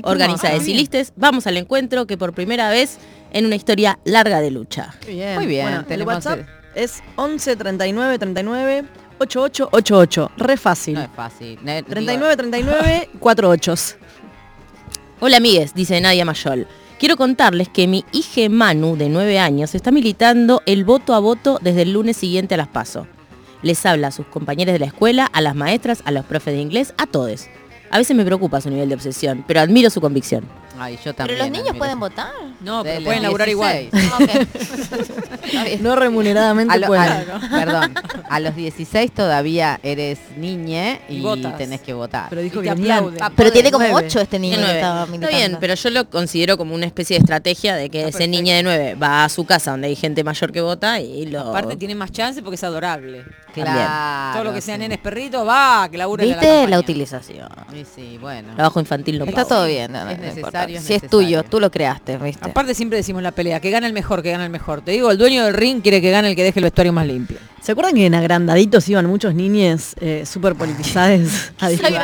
Organiza 0.02 0.48
de 0.48 0.58
Silistes, 0.60 1.12
vamos 1.16 1.46
al 1.46 1.56
encuentro 1.56 2.06
que 2.06 2.16
por 2.16 2.32
primera 2.32 2.68
vez 2.70 2.98
en 3.32 3.46
una 3.46 3.56
historia 3.56 3.98
larga 4.04 4.40
de 4.40 4.50
lucha. 4.50 4.94
Muy 5.06 5.46
bien. 5.46 5.84
el 5.88 6.02
WhatsApp 6.04 6.40
es 6.74 7.02
11 7.16 7.56
39 7.56 8.18
39 8.18 8.84
8888. 9.18 10.32
Re 10.36 10.56
fácil. 10.56 10.94
No 10.94 11.02
es 11.02 11.10
fácil. 11.14 11.58
39 11.58 12.36
39 12.36 13.10
48. 13.18 13.74
Hola 15.20 15.36
amigues, 15.36 15.74
dice 15.74 16.00
Nadia 16.00 16.24
Mayol. 16.24 16.66
quiero 16.98 17.16
contarles 17.16 17.68
que 17.68 17.86
mi 17.86 18.04
hija 18.12 18.48
Manu, 18.48 18.96
de 18.96 19.08
9 19.08 19.38
años, 19.38 19.74
está 19.74 19.92
militando 19.92 20.62
el 20.66 20.84
voto 20.84 21.14
a 21.14 21.20
voto 21.20 21.58
desde 21.62 21.82
el 21.82 21.92
lunes 21.92 22.16
siguiente 22.16 22.54
a 22.54 22.58
las 22.58 22.68
PASO. 22.68 23.06
Les 23.62 23.86
habla 23.86 24.08
a 24.08 24.10
sus 24.10 24.26
compañeros 24.26 24.72
de 24.72 24.80
la 24.80 24.86
escuela, 24.86 25.26
a 25.26 25.40
las 25.40 25.54
maestras, 25.54 26.02
a 26.04 26.10
los 26.10 26.24
profes 26.24 26.54
de 26.54 26.60
inglés, 26.60 26.92
a 26.98 27.06
todos. 27.06 27.46
A 27.90 27.98
veces 27.98 28.16
me 28.16 28.24
preocupa 28.24 28.60
su 28.60 28.70
nivel 28.70 28.88
de 28.88 28.96
obsesión, 28.96 29.44
pero 29.46 29.60
admiro 29.60 29.90
su 29.90 30.00
convicción. 30.00 30.44
Ay, 30.82 30.98
yo 31.04 31.14
Pero 31.14 31.36
los 31.36 31.50
niños 31.50 31.76
pueden 31.76 31.92
eso. 31.98 32.00
votar. 32.00 32.30
No, 32.60 32.82
pero 32.82 33.04
pueden 33.04 33.22
laburar 33.22 33.48
igual. 33.48 33.88
16. 33.90 34.12
Ok. 34.12 34.30
No 35.80 35.96
remuneradamente 35.96 36.72
A 36.74 36.78
lo- 36.78 36.86
pueden. 36.86 37.04
a- 37.30 37.50
perdón, 37.50 37.94
a 38.28 38.40
los 38.40 38.54
16 38.54 39.12
todavía 39.12 39.78
eres 39.82 40.18
niñe 40.36 41.00
y, 41.08 41.16
Y 41.16 41.20
votas. 41.20 41.58
tenés 41.58 41.80
que 41.80 41.92
votar. 41.92 42.26
Pero 42.30 42.40
dijo 42.42 42.62
Y 42.62 42.68
te 42.68 42.74
Pero 43.36 43.52
tiene 43.52 43.70
como 43.70 43.86
nueve. 43.88 44.06
ocho 44.06 44.20
este 44.20 44.38
niño 44.38 44.56
que 44.56 44.72
estaba 44.76 45.04
Está 45.12 45.28
bien, 45.28 45.58
pero 45.60 45.74
yo 45.74 45.90
lo 45.90 46.08
considero 46.08 46.56
como 46.56 46.74
una 46.74 46.86
especie 46.86 47.16
de 47.16 47.20
estrategia 47.20 47.74
de 47.76 47.90
que 47.90 48.08
ese 48.08 48.28
niño 48.28 48.54
de 48.54 48.62
9 48.62 48.94
va 48.94 49.24
a 49.24 49.28
su 49.28 49.44
casa 49.44 49.72
donde 49.72 49.88
hay 49.88 49.96
gente 49.96 50.24
mayor 50.24 50.52
que 50.52 50.60
vota 50.60 51.00
y 51.00 51.26
lo... 51.26 51.40
Aparte 51.50 51.76
tiene 51.76 51.94
más 51.94 52.12
chance 52.12 52.40
porque 52.42 52.54
es 52.56 52.64
adorable. 52.64 53.24
Claro. 53.52 54.34
Todo 54.34 54.44
lo 54.44 54.54
que 54.54 54.60
sea 54.62 54.76
sí. 54.76 54.80
nenes 54.80 54.98
perritos, 54.98 55.46
va, 55.46 55.86
que 55.90 55.98
labure 55.98 56.24
¿Viste 56.24 56.62
la, 56.64 56.68
la 56.68 56.78
utilización? 56.78 57.48
Sí, 57.70 57.84
sí, 57.94 58.18
bueno. 58.18 58.54
Trabajo 58.54 58.80
infantil 58.80 59.18
no 59.18 59.24
Está 59.26 59.36
pago. 59.42 59.48
todo 59.48 59.66
bien. 59.66 59.92
no, 59.92 60.04
no, 60.04 60.10
Es 60.10 60.18
no 60.18 60.24
necesario, 60.24 60.71
importa. 60.71 60.71
Si 60.80 60.94
es 60.94 61.08
tuyo, 61.08 61.42
tú 61.42 61.60
lo 61.60 61.70
creaste, 61.70 62.16
¿viste? 62.18 62.44
Aparte 62.44 62.74
siempre 62.74 62.98
decimos 62.98 63.22
la 63.22 63.32
pelea, 63.32 63.60
que 63.60 63.70
gana 63.70 63.86
el 63.86 63.92
mejor, 63.92 64.22
que 64.22 64.30
gana 64.30 64.44
el 64.44 64.50
mejor. 64.50 64.82
Te 64.82 64.92
digo, 64.92 65.10
el 65.10 65.18
dueño 65.18 65.44
del 65.44 65.54
ring 65.54 65.82
quiere 65.82 66.00
que 66.00 66.10
gane 66.10 66.30
el 66.30 66.36
que 66.36 66.44
deje 66.44 66.60
el 66.60 66.64
vestuario 66.64 66.92
más 66.92 67.06
limpio. 67.06 67.38
¿Se 67.62 67.70
acuerdan 67.70 67.94
que 67.94 68.06
en 68.06 68.14
agrandaditos 68.16 68.88
iban 68.88 69.06
muchos 69.06 69.36
niñes 69.36 69.94
eh, 70.00 70.24
súper 70.26 70.56
politizadas 70.56 71.52
a 71.60 71.68
discutir? 71.68 71.96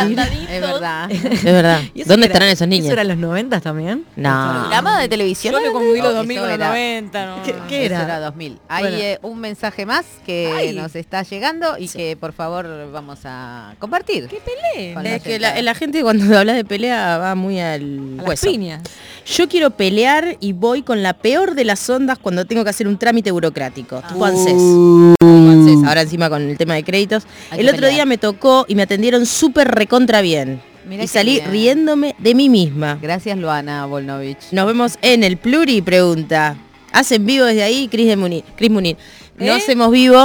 Es 0.48 0.60
verdad. 0.60 1.10
Es 1.10 1.42
verdad. 1.42 1.80
¿Y 1.94 2.02
eso 2.02 2.10
¿Dónde 2.10 2.26
estarán 2.26 2.46
era? 2.46 2.52
esos 2.52 2.68
niños? 2.68 2.84
¿Eso 2.86 2.92
era 2.92 3.02
en 3.02 3.08
los 3.08 3.16
90 3.18 3.60
también? 3.60 4.04
No. 4.14 4.58
¿Programa 4.60 5.00
de 5.00 5.08
televisión? 5.08 5.52
Yo 5.54 5.58
que 5.60 5.72
confundí 5.72 5.98
los 6.00 6.10
No, 6.12 6.18
2000 6.18 6.36
eso 6.36 6.42
con 6.44 6.48
los 6.50 6.58
era- 6.60 6.68
90, 6.68 7.26
no. 7.26 7.42
¿Qué- 7.42 7.54
qué 7.68 7.86
Eso 7.86 7.94
era? 7.96 8.04
era 8.04 8.20
2000. 8.20 8.58
Hay 8.68 8.82
Bueno. 8.84 8.98
eh, 8.98 9.18
un 9.22 9.40
mensaje 9.40 9.84
más 9.84 10.06
que 10.24 10.52
Ay. 10.56 10.76
nos 10.76 10.94
está 10.94 11.24
llegando 11.24 11.76
y 11.76 11.88
que 11.88 12.16
por 12.16 12.32
favor 12.32 12.92
vamos 12.92 13.18
a 13.24 13.74
compartir. 13.80 14.28
¿Qué 14.28 14.38
Pelea. 14.40 15.16
Es 15.16 15.22
que 15.24 15.40
la, 15.40 15.48
gente. 15.48 15.62
la 15.64 15.74
gente 15.74 16.02
cuando 16.04 16.24
habla 16.38 16.52
de 16.52 16.64
pelea 16.64 17.18
va 17.18 17.34
muy 17.34 17.58
al 17.58 18.14
A 18.14 18.16
las 18.22 18.28
hueso. 18.28 18.46
piñas. 18.48 18.82
Yo 19.26 19.48
quiero 19.48 19.70
pelear 19.70 20.36
y 20.38 20.52
voy 20.52 20.82
con 20.82 21.02
la 21.02 21.14
peor 21.14 21.56
de 21.56 21.64
las 21.64 21.90
ondas 21.90 22.16
cuando 22.18 22.44
tengo 22.46 22.62
que 22.62 22.70
hacer 22.70 22.86
un 22.86 22.96
trámite 22.96 23.32
burocrático. 23.32 24.00
Tipo 24.08 24.24
ANSES. 24.24 24.46
Tipo 24.46 25.14
ANSES. 25.20 25.27
Ahora 25.88 26.02
encima 26.02 26.28
con 26.28 26.42
el 26.48 26.56
tema 26.56 26.74
de 26.74 26.84
créditos. 26.84 27.24
Hay 27.50 27.60
el 27.60 27.66
otro 27.66 27.78
pelear. 27.78 27.94
día 27.94 28.04
me 28.06 28.18
tocó 28.18 28.64
y 28.68 28.74
me 28.74 28.82
atendieron 28.82 29.26
súper 29.26 29.68
recontra 29.68 30.20
bien. 30.20 30.60
Mirá 30.86 31.04
y 31.04 31.06
salí 31.08 31.34
bien. 31.34 31.50
riéndome 31.50 32.14
de 32.18 32.34
mí 32.34 32.48
misma. 32.48 32.98
Gracias 33.00 33.36
Luana 33.38 33.86
Volnovich. 33.86 34.52
Nos 34.52 34.66
vemos 34.66 34.98
en 35.02 35.24
el 35.24 35.36
Pluri, 35.36 35.82
pregunta. 35.82 36.56
Hacen 36.92 37.26
vivo 37.26 37.44
desde 37.44 37.62
ahí, 37.62 37.88
Cris 37.88 38.06
de 38.06 38.16
Munir. 38.16 38.44
Cris 38.56 38.70
Munir. 38.70 38.96
No 39.38 39.44
¿Eh? 39.46 39.50
hacemos 39.52 39.90
vivo, 39.92 40.16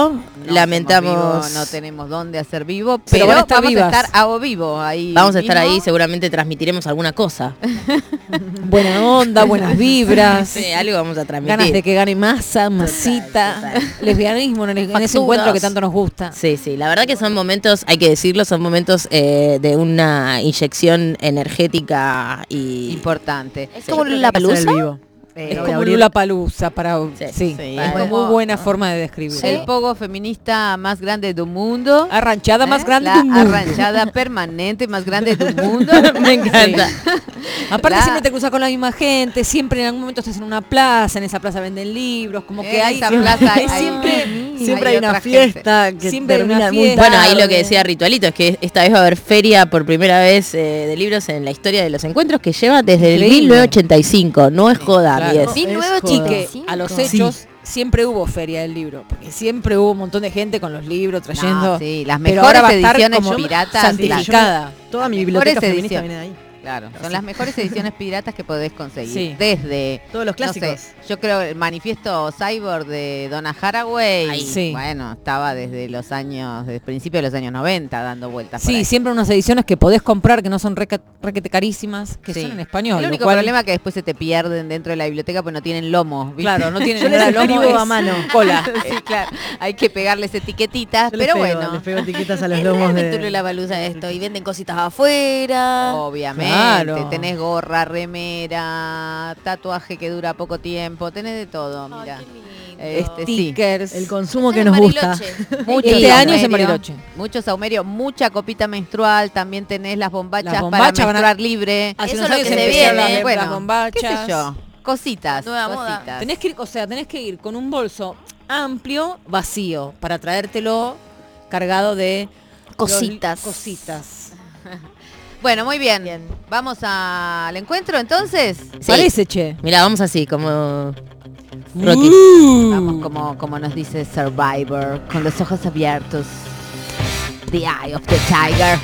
No 0.48 0.54
lamentamos. 0.54 1.12
vivo, 1.48 1.60
no 1.60 1.66
tenemos 1.68 2.10
dónde 2.10 2.40
hacer 2.40 2.66
vivo, 2.66 3.00
Pero 3.12 3.28
vamos 3.28 3.46
vivas. 3.68 3.94
a 3.94 4.02
estar 4.02 4.10
a 4.12 4.38
vivo 4.40 4.82
ahí. 4.82 5.14
Vamos 5.14 5.36
a 5.36 5.40
estar 5.42 5.58
mismo. 5.60 5.72
ahí, 5.74 5.82
seguramente 5.82 6.30
transmitiremos 6.32 6.88
alguna 6.88 7.14
cosa. 7.14 7.56
Buena 8.70 9.02
onda, 9.06 9.44
buenas 9.44 9.78
vibras. 9.78 10.50
Sí, 10.50 10.72
algo 10.72 10.96
vamos 10.96 11.18
a 11.18 11.26
transmitir. 11.26 11.58
Ganas 11.58 11.72
de 11.74 11.84
que 11.84 11.94
gane 11.94 12.16
masa, 12.16 12.70
masita, 12.72 13.56
total. 13.56 13.84
lesbianismo 14.02 14.64
en, 14.68 14.78
el- 14.78 14.92
en 14.92 15.02
ese 15.02 15.18
encuentro 15.20 15.54
que 15.54 15.60
tanto 15.60 15.80
nos 15.82 15.92
gusta. 15.92 16.32
Sí, 16.32 16.58
sí, 16.58 16.76
la 16.78 16.90
verdad 16.90 17.06
que 17.06 17.16
son 17.16 17.34
momentos, 17.34 17.84
hay 17.88 17.98
que 17.98 18.10
decirlo, 18.10 18.46
son 18.46 18.62
momentos 18.62 19.08
eh, 19.12 19.60
de 19.62 19.76
una 19.76 20.42
inyección 20.42 21.18
energética 21.22 22.46
y... 22.50 22.90
Importante. 22.94 23.70
Es 23.76 23.86
como 23.86 24.06
la 24.06 24.32
palusa. 24.32 24.98
Eh, 25.36 25.50
Es 25.54 25.60
como 25.60 25.74
abrir. 25.74 25.94
Lula 25.94 26.10
Palusa 26.12 26.70
para 26.70 27.00
Sí, 27.18 27.26
sí, 27.34 27.56
sí, 27.58 27.76
es 27.80 27.88
es 27.88 27.94
muy 27.94 28.08
como- 28.08 28.28
buena 28.28 28.56
forma 28.58 28.92
de 28.92 29.00
describirlo. 29.00 29.48
El 29.48 29.66
pogo 29.66 29.96
feminista 29.96 30.78
más 30.78 31.02
grande 31.02 31.34
del 31.34 31.46
mundo. 31.48 32.08
Arranchada 32.12 32.68
más 32.68 32.84
¿eh? 32.84 32.86
grande 32.86 33.10
La 33.10 33.16
del 33.18 33.26
mundo. 33.26 33.40
arranchada 33.42 34.06
permanente 34.14 34.88
más 34.88 35.06
grande 35.06 35.36
del 35.36 35.56
mundo. 35.56 35.92
Me 36.22 36.34
encanta. 36.34 36.88
Aparte 37.72 37.98
La- 37.98 38.04
siempre 38.04 38.22
te 38.22 38.30
cruzas 38.30 38.52
con 38.52 38.62
la 38.62 38.68
misma 38.68 38.92
gente, 38.92 39.44
siempre 39.44 39.82
en 39.82 39.88
algún 39.88 40.02
momento 40.02 40.22
estás 40.22 40.38
en 40.38 40.44
una 40.44 40.62
plaza, 40.62 41.18
en 41.18 41.26
esa 41.26 41.40
plaza 41.40 41.60
venden 41.62 41.94
libros, 41.94 42.44
como 42.44 42.62
que 42.62 42.82
hay 42.82 42.98
esa 42.98 43.10
plaza 43.10 43.54
hay- 43.56 43.68
siempre 43.70 44.12
hay 44.12 44.56
siempre 44.64 44.90
hay 44.92 44.98
una 44.98 45.20
gente. 45.20 45.30
fiesta 45.52 45.92
que 46.00 46.10
Siempre 46.12 46.38
termina 46.38 46.70
fiesta. 46.70 47.02
Bueno, 47.02 47.18
ahí 47.20 47.36
lo 47.36 47.48
que 47.48 47.58
decía 47.58 47.82
Ritualito 47.84 48.28
es 48.28 48.34
que 48.34 48.58
esta 48.62 48.82
vez 48.84 48.94
va 48.94 48.98
a 48.98 49.02
haber 49.02 49.18
feria 49.18 49.66
por 49.66 49.84
primera 49.86 50.20
vez 50.20 50.54
eh, 50.54 50.86
de 50.88 50.96
libros 50.96 51.28
en 51.30 51.44
la 51.44 51.52
historia 51.52 51.84
de 51.84 51.90
los 51.90 52.04
encuentros 52.04 52.40
que 52.40 52.54
lleva 52.54 52.82
desde 52.84 53.16
el 53.16 53.24
Increíble. 53.24 53.48
1985. 53.56 54.52
No 54.52 54.70
es 54.70 54.78
joda, 54.78 55.20
Claro. 55.32 55.54
Sí. 55.54 55.66
1985. 55.66 56.66
a 56.68 56.76
los 56.76 56.98
hechos 56.98 57.48
siempre 57.64 58.06
hubo 58.06 58.26
feria 58.26 58.62
del 58.62 58.74
libro, 58.74 59.06
porque 59.08 59.32
siempre 59.32 59.78
hubo 59.78 59.92
un 59.92 59.98
montón 59.98 60.22
de 60.22 60.32
gente 60.32 60.60
con 60.60 60.74
los 60.74 60.86
libros 60.86 61.24
trayendo. 61.24 61.74
No, 61.74 61.80
sí, 61.80 62.04
las 62.06 62.20
pero 62.20 62.42
mejores 62.42 62.46
ahora 62.46 62.62
va 62.62 62.68
a 62.68 62.74
estar 62.74 62.96
ediciones 62.96 63.20
como 63.20 63.36
piratas. 63.36 63.82
santificada. 63.82 64.74
Toda 64.92 65.10
mi 65.10 65.18
biblioteca 65.18 65.62
feminista 65.62 66.02
viene 66.02 66.16
de 66.16 66.22
ahí. 66.22 66.36
Claro, 66.64 66.90
son 67.02 67.12
las 67.12 67.22
mejores 67.24 67.58
ediciones 67.58 67.92
piratas 67.94 68.34
que 68.34 68.44
podés 68.46 68.72
conseguir. 68.72 69.14
Sí. 69.14 69.36
Desde 69.38 70.02
Todos 70.14 70.26
los 70.26 70.40
no 70.40 70.54
sé, 70.54 70.60
clásicos. 70.62 70.94
yo 71.10 71.20
creo 71.20 71.42
el 71.42 71.56
manifiesto 71.56 72.32
Cyborg 72.32 72.86
de 72.88 73.28
Donna 73.30 73.54
Haraway. 73.60 74.30
Ay, 74.30 74.42
sí. 74.42 74.72
Bueno, 74.72 75.12
estaba 75.12 75.54
desde 75.56 75.90
los 75.90 76.14
años, 76.14 76.66
desde 76.66 76.80
principios 76.80 77.22
de 77.22 77.28
los 77.30 77.34
años 77.38 77.52
90 77.52 78.02
dando 78.02 78.30
vueltas. 78.30 78.62
por 78.62 78.72
Sí, 78.72 78.78
ahí. 78.78 78.86
siempre 78.86 79.12
unas 79.12 79.30
ediciones 79.30 79.66
que 79.66 79.76
podés 79.76 80.02
comprar 80.02 80.42
que 80.42 80.48
no 80.50 80.58
son 80.58 80.78
requete 80.78 81.50
carísimas, 81.50 82.18
que 82.18 82.34
Sí. 82.34 82.44
son 82.44 82.52
en 82.54 82.62
español. 82.62 83.00
El 83.04 83.10
único 83.10 83.26
cual- 83.26 83.36
problema 83.36 83.60
es 83.60 83.66
que 83.66 83.72
después 83.72 83.94
se 83.94 84.02
te 84.02 84.16
pierden 84.16 84.70
dentro 84.70 84.92
de 84.92 84.96
la 84.96 85.06
biblioteca 85.06 85.44
porque 85.44 85.54
no 85.54 85.62
tienen 85.62 85.92
lomos. 85.92 86.28
¿viste? 86.30 86.44
Claro, 86.44 86.72
no 86.72 86.80
tienen 86.80 87.04
Yo 87.04 87.10
les 87.10 87.20
lomo, 87.34 87.62
es 87.62 87.76
a 87.76 87.86
mano. 87.86 88.14
Cola. 88.32 88.64
sí, 88.90 89.02
claro. 89.04 89.30
Hay 89.60 89.74
que 89.74 89.90
pegarles 89.90 90.34
etiquetitas, 90.34 91.12
Yo 91.12 91.18
les 91.18 91.28
pero 91.28 91.42
pego, 91.42 91.58
bueno. 91.60 91.74
les 91.74 91.82
pego 91.82 92.00
etiquetas 92.00 92.42
a 92.42 92.48
los 92.48 92.64
lomos 92.64 92.94
de... 92.94 93.30
la 93.30 93.42
esto. 93.86 94.10
Y 94.10 94.20
venden 94.20 94.44
cositas 94.44 94.78
afuera. 94.78 95.96
Obviamente, 95.96 96.53
Claro. 96.54 97.10
tenés 97.10 97.38
gorra, 97.38 97.86
remera, 97.86 99.36
tatuaje 99.44 99.98
que 99.98 100.10
dura 100.10 100.34
poco 100.34 100.60
tiempo, 100.60 101.12
tenés 101.12 101.36
de 101.36 101.46
todo, 101.48 101.88
mira. 101.90 102.20
Este, 102.80 103.26
sí. 103.26 103.34
Stickers. 103.52 103.94
El 103.94 104.08
consumo 104.08 104.52
que 104.52 104.66
nos 104.66 104.78
gusta. 104.78 105.16
Mucho 105.68 105.88
Este 105.88 106.12
año 106.12 106.32
es 106.34 106.38
en 106.38 106.42
saumerio, 106.42 106.68
Bariloche. 106.68 106.96
Mucho 107.16 107.42
saumerio, 107.42 107.84
mucha 107.84 108.30
copita 108.30 108.68
menstrual, 108.68 109.32
también 109.32 109.66
tenés 109.66 109.98
las 109.98 110.12
bombachas, 110.12 110.54
Las 110.54 110.62
bombachas 110.64 110.92
para 110.92 111.06
van 111.06 111.16
a- 111.16 111.20
menstruar 111.20 111.40
libre. 111.40 111.96
Hace 111.98 112.16
Eso 112.16 112.24
es 112.24 112.30
lo 112.30 112.36
que 112.36 112.46
se 112.46 112.68
viene, 112.70 112.94
las- 113.14 113.22
bueno, 113.22 113.42
las 113.44 113.50
bombachas. 113.52 114.02
qué 114.02 114.18
sé 114.18 114.28
yo, 114.28 114.56
cositas, 114.82 115.46
Nueva 115.46 115.68
moda. 115.70 115.96
cositas. 115.98 116.20
Tenés 116.20 116.38
que 116.40 116.48
ir, 116.50 116.56
o 116.58 116.66
sea, 116.66 116.86
tenés 116.88 117.08
que 117.08 117.22
ir 117.22 117.38
con 117.38 117.56
un 117.56 117.70
bolso 117.70 118.16
amplio, 118.50 119.18
vacío, 119.28 119.94
para 120.02 120.20
traértelo 120.20 120.98
cargado 121.50 121.96
de 121.96 122.28
los- 122.68 122.76
Cositas. 122.76 123.40
Bueno, 125.44 125.66
muy 125.66 125.78
bien. 125.78 126.04
Bien. 126.04 126.22
Vamos 126.50 126.78
al 126.82 127.56
encuentro 127.58 128.00
entonces. 128.00 128.58
Parece, 128.88 129.26
che. 129.26 129.58
Mira, 129.62 129.82
vamos 129.82 130.00
así, 130.00 130.26
como... 130.26 130.96
Rocky. 131.76 132.10
Vamos 132.72 133.04
como, 133.04 133.38
como 133.38 133.60
nos 133.60 133.76
dice 133.76 134.06
Survivor, 134.06 135.02
con 135.12 135.24
los 135.24 135.42
ojos 135.42 135.66
abiertos. 135.66 136.26
The 137.52 137.58
Eye 137.58 137.94
of 137.94 138.04
the 138.08 138.18
Tiger. 138.30 138.80